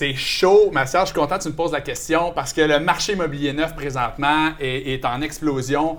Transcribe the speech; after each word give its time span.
C'est 0.00 0.14
chaud, 0.14 0.70
ma 0.72 0.86
soeur, 0.86 1.02
je 1.02 1.10
suis 1.10 1.14
content 1.14 1.36
que 1.36 1.42
tu 1.42 1.50
me 1.50 1.54
poses 1.54 1.72
la 1.72 1.82
question 1.82 2.32
parce 2.32 2.54
que 2.54 2.62
le 2.62 2.80
marché 2.80 3.12
immobilier 3.12 3.52
neuf 3.52 3.76
présentement 3.76 4.52
est, 4.58 4.94
est 4.94 5.04
en 5.04 5.20
explosion. 5.20 5.98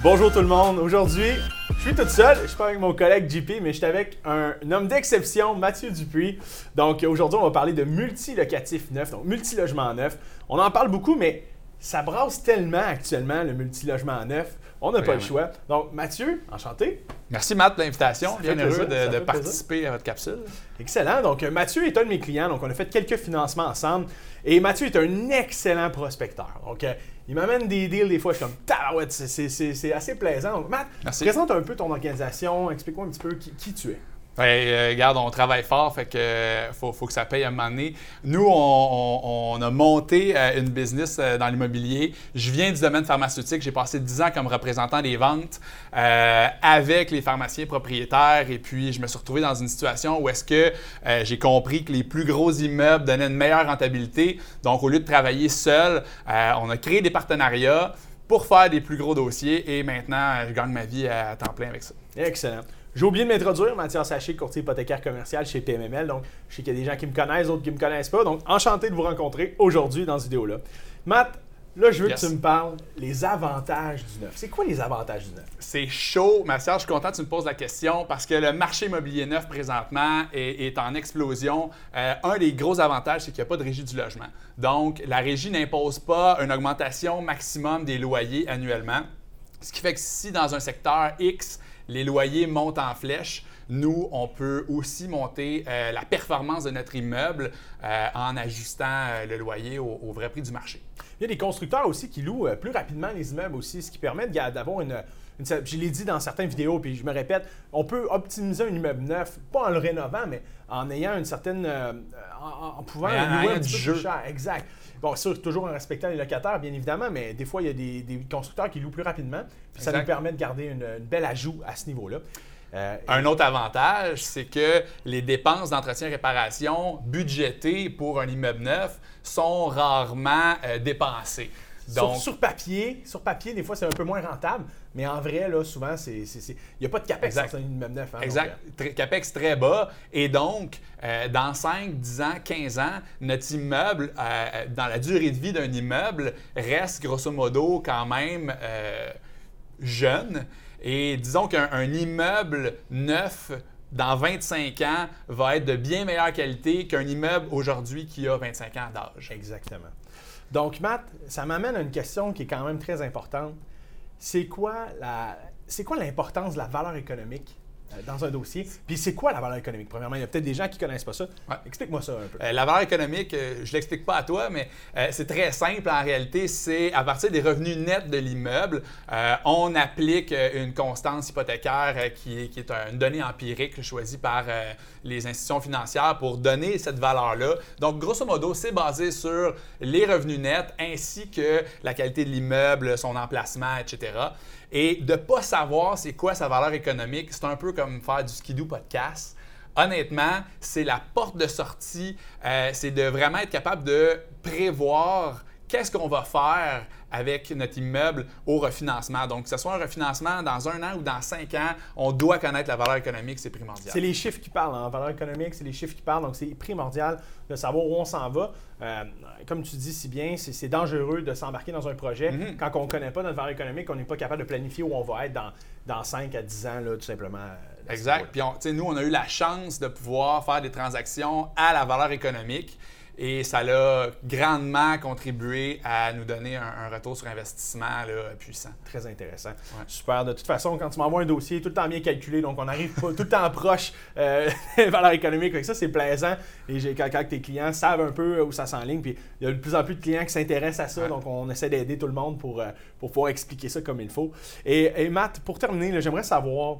Bonjour 0.00 0.30
tout 0.32 0.38
le 0.38 0.46
monde. 0.46 0.78
Aujourd'hui, 0.78 1.32
je 1.78 1.82
suis 1.84 1.94
toute 1.94 2.10
seule. 2.10 2.38
Je 2.42 2.48
suis 2.48 2.56
pas 2.56 2.66
avec 2.66 2.80
mon 2.80 2.92
collègue 2.92 3.30
JP, 3.30 3.60
mais 3.62 3.72
je 3.72 3.78
suis 3.78 3.86
avec 3.86 4.18
un, 4.24 4.54
homme 4.70 4.88
d'exception, 4.88 5.54
Mathieu 5.54 5.90
Dupuis. 5.90 6.38
Donc 6.74 7.04
aujourd'hui, 7.04 7.38
on 7.40 7.44
va 7.44 7.50
parler 7.50 7.72
de 7.72 7.84
multilocatif 7.84 8.90
neuf, 8.90 9.12
donc 9.12 9.24
multilogement 9.24 9.94
neuf. 9.94 10.18
On 10.48 10.58
en 10.58 10.70
parle 10.70 10.88
beaucoup, 10.88 11.14
mais 11.14 11.44
ça 11.78 12.02
brasse 12.02 12.42
tellement 12.42 12.78
actuellement 12.78 13.44
le 13.44 13.52
multilogement 13.52 14.24
neuf. 14.24 14.56
On 14.80 14.92
n'a 14.92 15.02
pas 15.02 15.14
le 15.14 15.20
choix. 15.20 15.50
Donc 15.68 15.92
Mathieu, 15.92 16.42
enchanté. 16.52 17.04
Merci 17.30 17.54
Matt 17.54 17.76
de 17.76 17.82
l'invitation. 17.82 18.36
Bien 18.40 18.56
heureux 18.56 18.86
de, 18.86 19.12
de 19.12 19.18
participer 19.18 19.86
à 19.86 19.92
votre 19.92 20.04
capsule. 20.04 20.38
Excellent. 20.78 21.22
Donc 21.22 21.42
Mathieu 21.42 21.86
est 21.86 21.96
un 21.96 22.04
de 22.04 22.08
mes 22.08 22.20
clients. 22.20 22.48
Donc 22.48 22.62
on 22.62 22.70
a 22.70 22.74
fait 22.74 22.88
quelques 22.88 23.16
financements 23.16 23.66
ensemble. 23.66 24.06
Et 24.44 24.60
Mathieu 24.60 24.86
est 24.86 24.96
un 24.96 25.30
excellent 25.30 25.90
prospecteur. 25.90 26.60
Donc 26.64 26.84
il 27.28 27.34
m'amène 27.34 27.68
des 27.68 27.88
deals 27.88 28.08
des 28.08 28.18
fois, 28.18 28.32
je 28.32 28.38
suis 28.38 28.46
comme, 28.46 28.54
ouais, 28.94 29.06
c'est 29.08 29.92
assez 29.92 30.14
plaisant. 30.14 30.58
Donc, 30.58 30.68
Matt, 30.68 30.88
présente 31.20 31.50
un 31.50 31.62
peu 31.62 31.74
ton 31.74 31.90
organisation, 31.90 32.70
explique-moi 32.70 33.06
un 33.06 33.10
petit 33.10 33.20
peu 33.20 33.34
qui 33.34 33.72
tu 33.72 33.90
es. 33.90 33.98
Euh, 34.38 34.90
regarde, 34.90 35.16
on 35.16 35.30
travaille 35.30 35.62
fort, 35.62 35.94
fait 35.94 36.06
que 36.06 36.18
euh, 36.18 36.72
faut, 36.72 36.92
que 36.92 37.12
ça 37.12 37.24
paye 37.24 37.44
à 37.44 37.48
un 37.48 37.50
moment 37.50 37.70
donné. 37.70 37.94
Nous, 38.24 38.46
on, 38.46 39.58
a 39.60 39.70
monté 39.70 40.34
euh, 40.36 40.58
une 40.58 40.68
business 40.68 41.18
dans 41.18 41.48
l'immobilier. 41.48 42.14
Je 42.34 42.50
viens 42.50 42.70
du 42.70 42.80
domaine 42.80 43.04
pharmaceutique. 43.04 43.62
J'ai 43.62 43.72
passé 43.72 43.98
10 43.98 44.22
ans 44.22 44.30
comme 44.32 44.46
représentant 44.46 45.02
des 45.02 45.16
ventes 45.16 45.60
avec 45.92 47.10
les 47.10 47.22
pharmaciens 47.22 47.66
propriétaires. 47.66 48.50
Et 48.50 48.58
puis, 48.58 48.92
je 48.92 49.00
me 49.00 49.06
suis 49.06 49.18
retrouvé 49.18 49.40
dans 49.40 49.54
une 49.54 49.68
situation 49.68 50.20
où 50.20 50.28
est-ce 50.28 50.44
que 50.44 50.72
j'ai 51.24 51.38
compris 51.38 51.84
que 51.84 51.92
les 51.92 52.04
plus 52.04 52.24
gros 52.24 52.52
immeubles 52.52 53.04
donnaient 53.04 53.26
une 53.26 53.34
meilleure 53.34 53.66
rentabilité. 53.66 54.38
Donc, 54.62 54.82
au 54.82 54.88
lieu 54.88 55.00
de 55.00 55.04
travailler 55.04 55.48
seul, 55.48 56.04
on 56.26 56.70
a 56.70 56.76
créé 56.76 57.00
des 57.00 57.10
partenariats 57.10 57.94
pour 58.28 58.46
faire 58.46 58.70
des 58.70 58.80
plus 58.80 58.96
gros 58.96 59.14
dossiers. 59.14 59.78
Et 59.78 59.82
maintenant, 59.82 60.34
je 60.46 60.52
gagne 60.52 60.70
ma 60.70 60.84
vie 60.84 61.08
à 61.08 61.34
temps 61.34 61.52
plein 61.52 61.68
avec 61.68 61.82
ça. 61.82 61.94
Excellent. 62.16 62.60
J'ai 62.94 63.04
oublié 63.04 63.24
de 63.24 63.30
m'introduire, 63.30 63.76
Mathias 63.76 64.08
Saché, 64.08 64.34
courtier 64.36 64.62
hypothécaire 64.62 65.00
commercial 65.00 65.46
chez 65.46 65.60
PMML. 65.60 66.06
Donc, 66.06 66.24
je 66.48 66.56
sais 66.56 66.62
qu'il 66.62 66.74
y 66.74 66.76
a 66.76 66.80
des 66.80 66.86
gens 66.90 66.96
qui 66.96 67.06
me 67.06 67.14
connaissent, 67.14 67.46
d'autres 67.46 67.62
qui 67.62 67.70
ne 67.70 67.74
me 67.74 67.80
connaissent 67.80 68.08
pas. 68.08 68.24
Donc, 68.24 68.40
enchanté 68.46 68.90
de 68.90 68.94
vous 68.94 69.02
rencontrer 69.02 69.54
aujourd'hui 69.58 70.04
dans 70.04 70.18
cette 70.18 70.30
vidéo-là. 70.30 70.56
Matt, 71.06 71.38
là, 71.78 71.90
je 71.90 72.02
veux 72.02 72.10
que 72.10 72.18
tu 72.18 72.28
me 72.28 72.38
parles 72.38 72.76
les 72.96 73.24
avantages 73.24 74.04
du 74.04 74.24
neuf. 74.24 74.32
C'est 74.34 74.48
quoi 74.48 74.64
les 74.64 74.80
avantages 74.80 75.24
du 75.24 75.34
neuf? 75.34 75.46
C'est 75.58 75.86
chaud, 75.86 76.42
Mathias. 76.44 76.76
Je 76.76 76.78
suis 76.80 76.88
content 76.88 77.10
que 77.10 77.16
tu 77.16 77.22
me 77.22 77.26
poses 77.26 77.44
la 77.44 77.54
question 77.54 78.04
parce 78.04 78.26
que 78.26 78.34
le 78.34 78.52
marché 78.52 78.86
immobilier 78.86 79.26
neuf 79.26 79.48
présentement 79.48 80.24
est, 80.32 80.76
en 80.78 80.94
explosion. 80.94 81.70
Euh, 81.96 82.14
un 82.22 82.38
des 82.38 82.52
gros 82.52 82.80
avantages, 82.80 83.22
c'est 83.22 83.30
qu'il 83.30 83.42
n'y 83.42 83.46
a 83.46 83.48
pas 83.48 83.56
de 83.56 83.64
régie 83.64 83.84
du 83.84 83.96
logement. 83.96 84.28
Donc, 84.56 85.02
la 85.06 85.18
régie 85.18 85.50
n'impose 85.50 85.98
pas 85.98 86.38
une 86.42 86.52
augmentation 86.52 87.22
maximum 87.22 87.84
des 87.84 87.98
loyers 87.98 88.48
annuellement. 88.48 89.00
Ce 89.60 89.72
qui 89.72 89.80
fait 89.80 89.94
que 89.94 90.00
si 90.00 90.30
dans 90.30 90.54
un 90.54 90.60
secteur 90.60 91.12
X, 91.18 91.60
les 91.88 92.04
loyers 92.04 92.46
montent 92.46 92.78
en 92.78 92.94
flèche, 92.94 93.44
nous, 93.70 94.08
on 94.12 94.28
peut 94.28 94.64
aussi 94.68 95.08
monter 95.08 95.64
euh, 95.68 95.92
la 95.92 96.02
performance 96.02 96.64
de 96.64 96.70
notre 96.70 96.94
immeuble 96.94 97.50
euh, 97.84 98.06
en 98.14 98.36
ajustant 98.36 98.84
euh, 98.86 99.26
le 99.26 99.36
loyer 99.36 99.78
au, 99.78 100.10
vrai 100.12 100.30
prix 100.30 100.40
du 100.40 100.52
marché. 100.52 100.82
Il 101.20 101.22
y 101.22 101.24
a 101.24 101.28
des 101.28 101.36
constructeurs 101.36 101.86
aussi 101.86 102.08
qui 102.08 102.22
louent 102.22 102.48
plus 102.60 102.70
rapidement 102.70 103.08
les 103.14 103.32
immeubles 103.32 103.56
aussi, 103.56 103.82
ce 103.82 103.90
qui 103.90 103.98
permet 103.98 104.26
d'avoir 104.28 104.80
une, 104.80 105.02
je 105.38 105.76
l'ai 105.76 105.90
dit 105.90 106.04
dans 106.04 106.18
certaines 106.20 106.48
vidéos, 106.48 106.78
puis 106.78 106.96
je 106.96 107.04
me 107.04 107.12
répète, 107.12 107.46
on 107.72 107.84
peut 107.84 108.06
optimiser 108.08 108.64
un 108.64 108.74
immeuble 108.74 109.02
neuf, 109.02 109.38
pas 109.52 109.66
en 109.66 109.70
le 109.70 109.78
rénovant, 109.78 110.26
mais 110.26 110.42
en 110.68 110.88
ayant 110.90 111.18
une 111.18 111.24
certaine. 111.24 111.66
en, 112.40 112.82
pouvant 112.84 113.08
louer 113.08 113.52
un 113.52 113.58
petit 113.58 113.84
peu 113.84 113.92
plus 113.92 114.02
cher. 114.02 114.22
Exact. 114.26 114.64
Bon, 115.00 115.14
sûr, 115.14 115.40
toujours 115.40 115.64
en 115.64 115.72
respectant 115.72 116.08
les 116.08 116.16
locataires, 116.16 116.58
bien 116.58 116.72
évidemment, 116.72 117.10
mais 117.10 117.34
des 117.34 117.44
fois, 117.44 117.62
il 117.62 117.68
y 117.68 117.70
a 117.70 117.72
des, 117.72 118.20
constructeurs 118.30 118.70
qui 118.70 118.80
louent 118.80 118.90
plus 118.90 119.02
rapidement. 119.02 119.42
Puis 119.72 119.82
ça 119.82 119.92
nous 119.92 120.04
permet 120.04 120.32
de 120.32 120.36
garder 120.38 120.64
une, 120.66 120.98
belle 121.00 121.24
ajout 121.24 121.60
à 121.66 121.76
ce 121.76 121.86
niveau-là. 121.86 122.18
Euh, 122.74 122.96
un 123.08 123.24
autre 123.24 123.42
avantage, 123.42 124.22
c'est 124.22 124.44
que 124.44 124.82
les 125.06 125.22
dépenses 125.22 125.70
d'entretien 125.70 126.08
et 126.08 126.10
réparation 126.10 126.98
budgétées 127.06 127.88
pour 127.88 128.20
un 128.20 128.26
immeuble 128.26 128.62
neuf 128.62 128.98
sont 129.22 129.66
rarement 129.66 130.54
euh, 130.64 130.78
dépensées. 130.78 131.50
Donc, 131.94 132.16
sur, 132.16 132.38
papier, 132.38 133.02
sur 133.04 133.20
papier, 133.22 133.54
des 133.54 133.62
fois, 133.62 133.74
c'est 133.74 133.86
un 133.86 133.90
peu 133.90 134.04
moins 134.04 134.20
rentable, 134.20 134.64
mais 134.94 135.06
en 135.06 135.20
vrai, 135.20 135.48
là, 135.48 135.64
souvent, 135.64 135.94
il 136.06 136.26
n'y 136.80 136.86
a 136.86 136.88
pas 136.88 137.00
de 137.00 137.06
capex 137.06 137.34
dans 137.34 137.56
un 137.56 137.60
immeuble 137.60 137.94
neuf. 137.94 138.14
Hein, 138.14 138.20
exact. 138.20 138.58
Euh, 138.80 138.92
capex 138.92 139.32
très 139.32 139.56
bas. 139.56 139.90
Et 140.12 140.28
donc, 140.28 140.78
euh, 141.02 141.28
dans 141.28 141.54
5, 141.54 141.98
10 141.98 142.20
ans, 142.20 142.34
15 142.44 142.78
ans, 142.78 142.98
notre 143.20 143.50
immeuble, 143.52 144.12
euh, 144.18 144.66
dans 144.68 144.86
la 144.86 144.98
durée 144.98 145.30
de 145.30 145.38
vie 145.38 145.52
d'un 145.52 145.70
immeuble, 145.70 146.34
reste 146.54 147.02
grosso 147.02 147.30
modo 147.30 147.82
quand 147.84 148.06
même 148.06 148.54
jeune. 149.80 150.46
Et 150.82 151.16
disons 151.16 151.48
qu'un 151.48 151.84
immeuble 151.84 152.74
neuf 152.90 153.52
dans 153.92 154.16
25 154.16 154.80
ans 154.82 155.08
va 155.28 155.56
être 155.56 155.64
de 155.64 155.76
bien 155.76 156.04
meilleure 156.04 156.32
qualité 156.32 156.86
qu'un 156.86 157.06
immeuble 157.06 157.46
aujourd'hui 157.50 158.06
qui 158.06 158.28
a 158.28 158.36
25 158.36 158.76
ans 158.76 158.90
d'âge. 158.92 159.30
Exactement. 159.30 159.88
Donc, 160.52 160.80
Matt, 160.80 161.04
ça 161.26 161.44
m'amène 161.44 161.76
à 161.76 161.80
une 161.80 161.90
question 161.90 162.32
qui 162.32 162.42
est 162.42 162.46
quand 162.46 162.64
même 162.64 162.78
très 162.78 163.02
importante. 163.02 163.54
C'est 164.18 164.46
quoi 164.46 164.86
l'importance 165.98 166.54
de 166.54 166.58
la 166.58 166.66
valeur 166.66 166.96
économique 166.96 167.57
dans 168.06 168.24
un 168.24 168.30
dossier. 168.30 168.66
Puis 168.86 168.96
c'est 168.96 169.14
quoi 169.14 169.32
la 169.32 169.40
valeur 169.40 169.58
économique? 169.58 169.88
Premièrement, 169.88 170.16
il 170.16 170.20
y 170.20 170.24
a 170.24 170.26
peut-être 170.26 170.44
des 170.44 170.54
gens 170.54 170.68
qui 170.68 170.76
ne 170.76 170.86
connaissent 170.86 171.04
pas 171.04 171.12
ça. 171.12 171.26
Explique-moi 171.66 172.02
ça 172.02 172.12
un 172.12 172.26
peu. 172.26 172.38
Euh, 172.42 172.52
la 172.52 172.64
valeur 172.64 172.82
économique, 172.82 173.34
euh, 173.34 173.60
je 173.64 173.70
ne 173.70 173.72
l'explique 173.74 174.04
pas 174.04 174.16
à 174.16 174.22
toi, 174.22 174.50
mais 174.50 174.68
c'est 175.10 175.26
très 175.26 175.52
simple 175.52 175.88
en 175.88 176.02
réalité. 176.02 176.48
C'est 176.48 176.92
à 176.92 177.04
partir 177.04 177.30
des 177.30 177.40
revenus 177.40 177.76
nets 177.76 178.08
de 178.08 178.18
l'immeuble, 178.18 178.82
on 179.44 179.74
applique 179.74 180.34
une 180.54 180.74
constance 180.74 181.30
hypothécaire 181.30 182.12
qui, 182.14 182.40
est, 182.40 182.48
qui, 182.48 182.60
est, 182.60 182.70
une 182.90 182.98
donnée 182.98 183.22
empirique 183.22 183.80
choisie 183.82 184.18
par 184.18 184.44
les 185.04 185.26
institutions 185.26 185.60
financières 185.60 186.18
pour 186.18 186.38
donner 186.38 186.78
cette 186.78 186.98
valeur-là. 186.98 187.54
Donc, 187.78 187.98
grosso 187.98 188.24
modo, 188.24 188.54
c'est 188.54 188.72
basé 188.72 189.10
sur 189.10 189.54
les 189.80 190.06
revenus 190.06 190.38
nets 190.38 190.74
ainsi 190.78 191.28
que 191.30 191.64
la 191.82 191.94
qualité 191.94 192.24
de 192.24 192.30
l'immeuble, 192.30 192.98
son 192.98 193.16
emplacement, 193.16 193.76
etc. 193.78 194.12
Et 194.70 194.96
de 194.96 195.12
ne 195.12 195.16
pas 195.16 195.42
savoir 195.42 195.96
c'est 195.96 196.12
quoi 196.12 196.34
sa 196.34 196.48
valeur 196.48 196.72
économique, 196.72 197.32
c'est 197.32 197.44
un 197.44 197.56
peu 197.56 197.72
comme 197.72 198.00
faire 198.00 198.24
du 198.24 198.32
skidoo 198.32 198.66
podcast. 198.66 199.36
Honnêtement, 199.76 200.42
c'est 200.60 200.84
la 200.84 201.00
porte 201.14 201.36
de 201.36 201.46
sortie, 201.46 202.16
euh, 202.44 202.70
c'est 202.72 202.90
de 202.90 203.04
vraiment 203.04 203.38
être 203.38 203.50
capable 203.50 203.84
de 203.84 204.20
prévoir 204.42 205.44
qu'est-ce 205.68 205.90
qu'on 205.90 206.08
va 206.08 206.22
faire 206.22 206.86
avec 207.10 207.50
notre 207.50 207.78
immeuble 207.78 208.26
au 208.46 208.58
refinancement? 208.58 209.26
Donc, 209.26 209.44
que 209.44 209.48
ce 209.48 209.56
soit 209.56 209.74
un 209.74 209.78
refinancement 209.78 210.42
dans 210.42 210.68
un 210.68 210.82
an 210.82 210.96
ou 210.96 211.02
dans 211.02 211.20
cinq 211.20 211.54
ans, 211.54 211.74
on 211.96 212.12
doit 212.12 212.38
connaître 212.38 212.68
la 212.68 212.76
valeur 212.76 212.96
économique, 212.96 213.38
c'est 213.38 213.50
primordial. 213.50 213.90
C'est 213.92 214.00
les 214.00 214.14
chiffres 214.14 214.40
qui 214.40 214.50
parlent. 214.50 214.74
En 214.74 214.86
hein. 214.86 214.88
valeur 214.88 215.10
économique, 215.10 215.54
c'est 215.54 215.64
les 215.64 215.72
chiffres 215.72 215.94
qui 215.94 216.02
parlent. 216.02 216.24
Donc, 216.24 216.36
c'est 216.36 216.46
primordial 216.54 217.18
de 217.48 217.56
savoir 217.56 217.84
où 217.84 217.94
on 217.94 218.04
s'en 218.04 218.28
va. 218.30 218.52
Euh, 218.80 219.04
comme 219.46 219.62
tu 219.62 219.76
dis 219.76 219.92
si 219.92 220.08
bien, 220.08 220.36
c'est 220.36 220.68
dangereux 220.68 221.22
de 221.22 221.34
s'embarquer 221.34 221.72
dans 221.72 221.86
un 221.88 221.94
projet 221.94 222.30
mm-hmm. 222.30 222.56
quand 222.56 222.70
on 222.76 222.84
ne 222.84 222.90
connaît 222.90 223.10
pas 223.10 223.22
notre 223.22 223.36
valeur 223.36 223.52
économique, 223.52 223.90
on 223.90 223.94
n'est 223.94 224.04
pas 224.04 224.16
capable 224.16 224.42
de 224.42 224.46
planifier 224.46 224.84
où 224.84 224.94
on 224.94 225.02
va 225.02 225.26
être 225.26 225.32
dans, 225.32 225.52
dans 225.86 226.02
5 226.02 226.34
à 226.34 226.42
10 226.42 226.66
ans, 226.66 226.80
là, 226.80 226.96
tout 226.96 227.02
simplement. 227.02 227.38
Exact. 227.88 228.28
Puis, 228.30 228.72
nous, 228.72 228.84
on 228.84 228.96
a 228.96 229.02
eu 229.02 229.10
la 229.10 229.26
chance 229.26 229.80
de 229.80 229.88
pouvoir 229.88 230.44
faire 230.44 230.60
des 230.60 230.70
transactions 230.70 231.48
à 231.56 231.72
la 231.72 231.84
valeur 231.84 232.12
économique. 232.12 232.78
Et 233.20 233.42
ça 233.42 233.58
a 233.58 234.10
grandement 234.24 234.96
contribué 234.98 235.80
à 235.82 236.12
nous 236.12 236.24
donner 236.24 236.54
un, 236.54 236.88
retour 236.88 237.16
sur 237.16 237.26
investissement 237.26 237.86
puissant. 238.38 238.70
Très 238.84 239.04
intéressant. 239.08 239.50
Super. 239.88 240.24
De 240.24 240.32
toute 240.32 240.46
façon, 240.46 240.78
quand 240.78 240.88
tu 240.88 241.00
m'envoies 241.00 241.22
un 241.22 241.26
dossier, 241.26 241.60
tout 241.60 241.68
le 241.68 241.74
temps 241.74 241.88
bien 241.88 242.00
calculé, 242.00 242.40
donc 242.40 242.56
on 242.58 242.68
arrive 242.68 242.94
tout 243.00 243.08
le 243.08 243.28
temps 243.28 243.50
proche 243.50 243.92
euh, 244.16 244.48
des 244.76 244.86
valeurs 244.86 245.10
économiques. 245.10 245.64
ça, 245.64 245.74
c'est 245.74 245.88
plaisant. 245.88 246.36
Et 246.68 246.78
quand, 246.94 247.08
quand, 247.10 247.24
tes 247.28 247.40
clients 247.40 247.72
savent 247.72 248.02
un 248.02 248.12
peu 248.12 248.40
où 248.40 248.52
ça 248.52 248.66
s'enligne, 248.66 249.02
puis 249.02 249.16
il 249.40 249.44
y 249.44 249.50
a 249.50 249.52
de 249.52 249.58
plus 249.58 249.74
en 249.74 249.82
plus 249.82 249.96
de 249.96 250.00
clients 250.00 250.24
qui 250.24 250.32
s'intéressent 250.32 250.86
à 250.86 250.88
ça, 250.88 251.08
donc 251.08 251.26
on 251.26 251.50
essaie 251.50 251.68
d'aider 251.68 251.98
tout 251.98 252.06
le 252.06 252.12
monde 252.12 252.38
pour, 252.38 252.60
euh, 252.60 252.70
pour 253.00 253.10
pouvoir 253.10 253.30
expliquer 253.30 253.68
ça 253.68 253.80
comme 253.80 254.00
il 254.00 254.10
faut. 254.10 254.30
Et, 254.64 255.08
Matt, 255.08 255.40
pour 255.40 255.58
terminer, 255.58 256.00
j'aimerais 256.00 256.22
savoir 256.22 256.78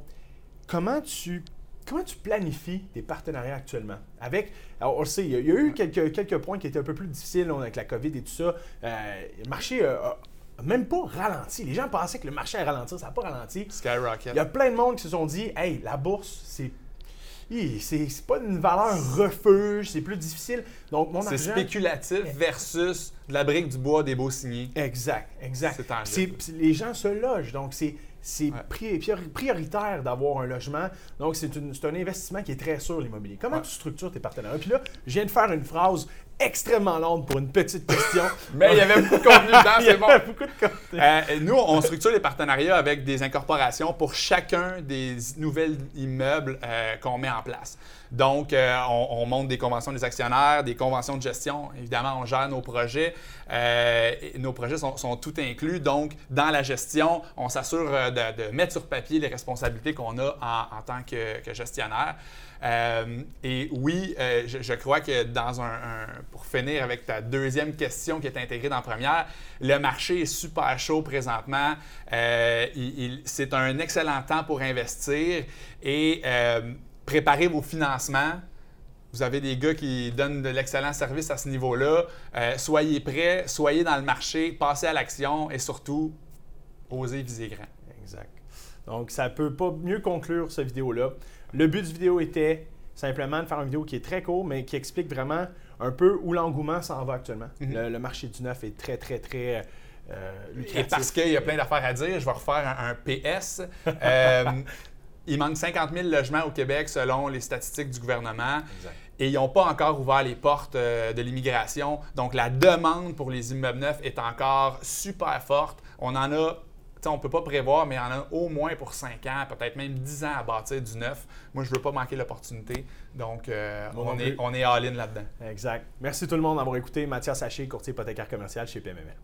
comment 0.69 1.01
tu 1.01 1.43
comment 1.89 2.05
tu 2.05 2.17
planifies 2.17 2.81
tes 2.93 3.03
partenariats 3.03 3.57
actuellement? 3.57 3.99
Avec, 4.21 4.53
on 4.81 5.01
le 5.01 5.07
sait, 5.07 5.25
il 5.25 5.31
y 5.31 5.37
a, 5.37 5.39
eu 5.41 5.73
quelques, 5.73 6.13
quelques 6.13 6.39
points 6.39 6.59
qui 6.59 6.67
étaient 6.67 6.79
un 6.79 6.85
peu 6.85 6.95
plus 6.95 7.07
difficiles 7.07 7.51
avec 7.51 7.77
la 7.77 7.85
COVID 7.85 8.17
et 8.17 8.23
tout 8.23 8.33
ça. 8.33 8.55
Euh, 8.85 9.23
le 9.43 9.49
marché 9.49 9.81
n'a 9.83 10.17
même 10.63 10.87
pas 10.87 11.05
ralenti. 11.05 11.65
Les 11.65 11.75
gens 11.75 11.89
pensaient 11.89 12.19
que 12.19 12.27
le 12.27 12.35
marché 12.35 12.59
allait 12.59 12.71
ralentir, 12.71 12.99
ça 12.99 13.07
n'a 13.07 13.13
pas 13.13 13.23
ralenti. 13.23 13.67
Skyrocket. 13.69 14.35
Il 14.35 14.37
y 14.37 14.41
a 14.41 14.45
plein 14.45 14.71
de 14.71 14.77
monde 14.77 14.97
qui 14.97 15.03
se 15.05 15.11
sont 15.11 15.27
dit, 15.27 15.51
hey, 15.57 15.81
la 15.83 15.97
bourse, 15.97 16.43
c'est 16.45 16.71
c'est 17.81 18.27
pas 18.27 18.39
une 18.39 18.59
valeur 18.59 19.17
refuge, 19.17 19.91
c'est 19.91 20.03
plus 20.03 20.17
difficile. 20.17 20.65
Donc, 20.91 21.13
mon 21.13 21.23
C'est 21.23 21.39
spéculatif 21.39 22.21
versus 22.37 23.13
de 23.29 23.33
la 23.33 23.45
brique 23.45 23.69
du 23.69 23.79
bois 23.79 24.03
des 24.03 24.15
beaux 24.15 24.31
signés. 24.31 24.71
Exact, 24.75 25.31
exact. 25.41 25.81
C'est- 26.05 26.49
les 26.53 26.75
gens 26.75 26.93
se 26.93 27.09
logent, 27.09 27.53
donc 27.53 27.73
c'est 27.73 27.95
c'est 28.21 28.51
Ouais. 28.53 29.19
prioritaire 29.35 30.03
d'avoir 30.03 30.41
un 30.43 30.47
logement. 30.47 30.89
Donc, 31.19 31.37
c'est 31.37 31.85
un 31.85 31.95
investissement 31.95 32.43
qui 32.43 32.53
est 32.53 32.57
très 32.61 32.79
sûr, 32.81 33.01
l'immobilier. 33.01 33.39
Comment 33.41 33.57
Ouais. 33.57 33.63
tu 33.63 33.71
structures 33.71 34.11
tes 34.11 34.21
partenariats? 34.21 34.59
Puis 34.59 34.71
là, 34.71 34.81
je 35.07 35.13
viens 35.15 35.25
de 35.25 35.31
faire 35.31 35.51
une 35.53 35.65
phrase 35.65 36.07
extrêmement 36.41 36.99
longue 36.99 37.27
pour 37.27 37.39
une 37.39 37.51
petite 37.51 37.87
question. 37.87 38.25
Mais 38.55 38.69
il 38.73 38.79
y 38.79 38.81
avait 38.81 39.01
beaucoup 39.03 39.17
de 39.19 39.23
contenu 39.29 39.47
dedans, 39.49 39.71
Il 39.81 39.85
y 39.85 39.87
c'est 39.87 39.97
bon. 39.97 40.07
beaucoup 40.27 40.45
de 40.45 40.51
contenu. 40.61 41.01
Euh, 41.01 41.21
nous, 41.41 41.55
on 41.57 41.81
structure 41.81 42.11
les 42.13 42.21
partenariats 42.21 42.77
avec 42.77 43.05
des 43.05 43.23
incorporations 43.23 43.93
pour 43.93 44.15
chacun 44.15 44.81
des 44.81 45.17
nouvelles 45.37 45.77
immeubles 45.97 46.59
euh, 46.65 46.97
qu'on 46.97 47.19
met 47.19 47.31
en 47.31 47.43
place. 47.43 47.79
Donc, 48.11 48.53
euh, 48.53 48.77
on, 48.89 49.09
on 49.23 49.27
monte 49.27 49.49
des 49.49 49.59
conventions 49.59 49.93
des 49.93 50.03
actionnaires, 50.03 50.65
des 50.65 50.75
conventions 50.75 51.17
de 51.17 51.23
gestion. 51.23 51.69
Évidemment, 51.79 52.21
on 52.21 52.25
gère 52.25 52.49
nos 52.49 52.61
projets. 52.63 53.15
Et 53.51 54.39
nos 54.39 54.53
projets 54.53 54.79
sont, 54.79 54.97
sont 54.97 55.17
tout 55.17 55.35
inclus. 55.39 55.81
Donc, 55.81 56.13
dans 56.31 56.51
la 56.51 56.63
gestion, 56.63 57.23
on 57.37 57.49
s'assure 57.49 57.91
de, 57.91 58.45
de 58.47 58.51
mettre 58.53 58.73
sur 58.73 58.87
papier 58.87 59.19
les 59.19 59.29
responsabilités 59.29 59.95
qu'on 59.95 60.19
a 60.19 60.37
en, 60.41 60.77
en 60.79 60.83
tant 60.83 61.03
que, 61.03 61.41
que 61.43 61.53
gestionnaire. 61.55 62.17
Euh, 62.63 63.21
et 63.45 63.69
oui, 63.73 64.15
euh, 64.19 64.43
je, 64.47 64.61
je 64.63 64.75
crois 64.75 65.01
que 65.01 65.23
dans 65.23 65.61
un, 65.61 65.65
un- 65.67 66.07
pour 66.31 66.47
finir 66.47 66.83
avec 66.83 67.07
ta 67.07 67.21
deuxième 67.21 67.75
question 67.75 68.21
qui 68.21 68.27
est 68.27 68.37
intégrée 68.37 68.69
dans 68.69 68.77
la 68.77 68.83
première, 68.83 69.27
le 69.61 69.79
marché 69.79 70.23
est 70.23 70.27
super 70.27 70.79
chaud 70.79 71.03
présentement. 71.03 71.75
Euh, 72.13 72.67
c'est 73.25 73.55
un 73.55 73.79
excellent 73.79 74.23
temps 74.23 74.45
pour 74.45 74.61
investir 74.61 75.45
et 75.83 76.23
euh, 76.25 76.73
préparer 77.07 77.47
vos 77.47 77.63
financements. 77.63 78.41
Vous 79.13 79.23
avez 79.23 79.41
des 79.41 79.57
gars 79.57 79.75
qui 79.75 80.13
donnent 80.13 80.43
de 80.43 80.51
l'excellent 80.51 80.93
service 80.93 81.31
à 81.31 81.39
ce 81.39 81.49
niveau-là. 81.49 82.05
Euh, 82.37 82.59
soyez 82.59 83.01
prêts, 83.01 83.45
soyez 83.47 83.83
dans 83.83 83.97
le 83.97 84.03
marché, 84.03 84.53
passez 84.53 84.87
à 84.87 84.93
l'action 84.93 85.51
et 85.51 85.59
surtout, 85.59 86.13
osez 86.91 87.23
viser 87.23 87.49
grand. 87.49 87.67
Exact. 88.03 88.31
Donc, 88.87 89.11
ça 89.11 89.31
peut 89.31 89.55
pas 89.55 89.71
mieux 89.71 90.01
conclure 90.01 90.53
cette 90.53 90.67
vidéo-là. 90.67 91.11
Le 91.55 91.67
but 91.67 91.83
du 91.83 91.93
vidéo 91.93 92.21
était 92.21 92.67
simplement 92.99 93.41
de 93.43 93.47
faire 93.47 93.59
une 93.61 93.67
vidéo 93.67 93.85
qui 93.85 93.97
est 93.97 94.05
très 94.05 94.23
courte, 94.23 94.47
mais 94.49 94.65
qui 94.65 94.77
explique 94.77 95.09
vraiment 95.09 95.47
un 95.81 95.91
peu 95.93 96.19
où 96.23 96.33
l'engouement 96.33 96.83
s'en 96.83 97.05
va 97.05 97.15
actuellement. 97.15 97.49
Mhm. 97.61 97.73
le, 97.73 97.89
le 97.91 97.99
marché 97.99 98.27
du 98.29 98.43
neuf 98.43 98.65
est 98.65 98.77
très, 98.77 98.97
très, 98.97 99.19
très 99.21 99.63
euh, 100.11 100.33
Et 100.53 100.57
lucratif. 100.59 100.89
parce 100.89 101.11
qu'il 101.13 101.29
y 101.29 101.37
a 101.37 101.41
plein 101.41 101.57
d'affaires 101.57 101.85
à 101.85 101.93
dire, 101.93 102.19
je 102.19 102.25
vais 102.25 102.33
refaire 102.33 102.67
un, 102.79 102.91
un 102.91 102.95
PS. 102.95 103.63
Euh, 104.03 104.45
il 105.31 105.39
manque 105.39 105.59
50 105.59 105.93
000 105.93 106.09
logements 106.09 106.45
au 106.45 106.51
Québec 106.51 106.89
selon 106.89 107.29
les 107.29 107.41
statistiques 107.41 107.91
du 107.91 108.01
gouvernement. 108.01 108.59
Exact. 108.79 108.95
Et 109.19 109.29
ils 109.29 109.35
n'ont 109.35 109.49
pas 109.51 109.65
encore 109.67 110.01
ouvert 110.01 110.23
les 110.23 110.35
portes 110.35 110.75
euh, 110.75 111.13
de 111.13 111.21
l'immigration. 111.21 112.01
Donc, 112.15 112.33
la 112.35 112.49
demande 112.51 113.15
pour 113.15 113.31
les 113.31 113.53
immeubles 113.53 113.81
neufs 113.81 114.01
est 114.03 114.19
encore 114.19 114.79
super 114.83 115.43
forte. 115.43 115.83
On 115.99 116.17
en 116.17 116.33
a, 116.33 116.57
tu 116.99 117.05
sais, 117.05 117.09
on 117.09 117.17
ne 117.17 117.21
peut 117.23 117.31
pas 117.31 117.43
prévoir, 117.43 117.87
mais 117.87 117.95
il 117.95 117.99
y 117.99 118.01
en 118.01 118.11
a 118.11 118.27
au 118.31 118.49
moins 118.49 118.75
pour 118.77 118.93
5 118.93 119.25
ans, 119.27 119.45
peut-être 119.49 119.77
même 119.77 119.95
10 119.95 120.25
ans 120.25 120.33
à 120.39 120.43
bâtir 120.43 120.83
du 120.83 120.97
neuf. 120.97 121.27
Moi, 121.55 121.65
je 121.65 121.71
ne 121.71 121.77
veux 121.77 121.83
pas 121.83 121.93
manquer 121.93 122.17
l'opportunité. 122.17 122.85
Donc, 123.15 123.49
euh, 123.49 123.89
on, 123.97 124.19
est, 124.19 124.37
on 124.39 124.53
est 124.53 124.65
all-in 124.65 124.93
là-dedans. 124.93 125.27
Exact. 125.49 125.87
Merci 126.01 126.27
tout 126.27 126.35
le 126.35 126.43
monde 126.43 126.59
d'avoir 126.59 126.77
écouté. 126.77 127.07
Mathias 127.07 127.43
Haché, 127.43 127.69
courtier 127.69 127.93
hypothécaire 127.93 128.29
commercial 128.29 128.67
chez 128.67 128.81
PMML. 128.81 129.15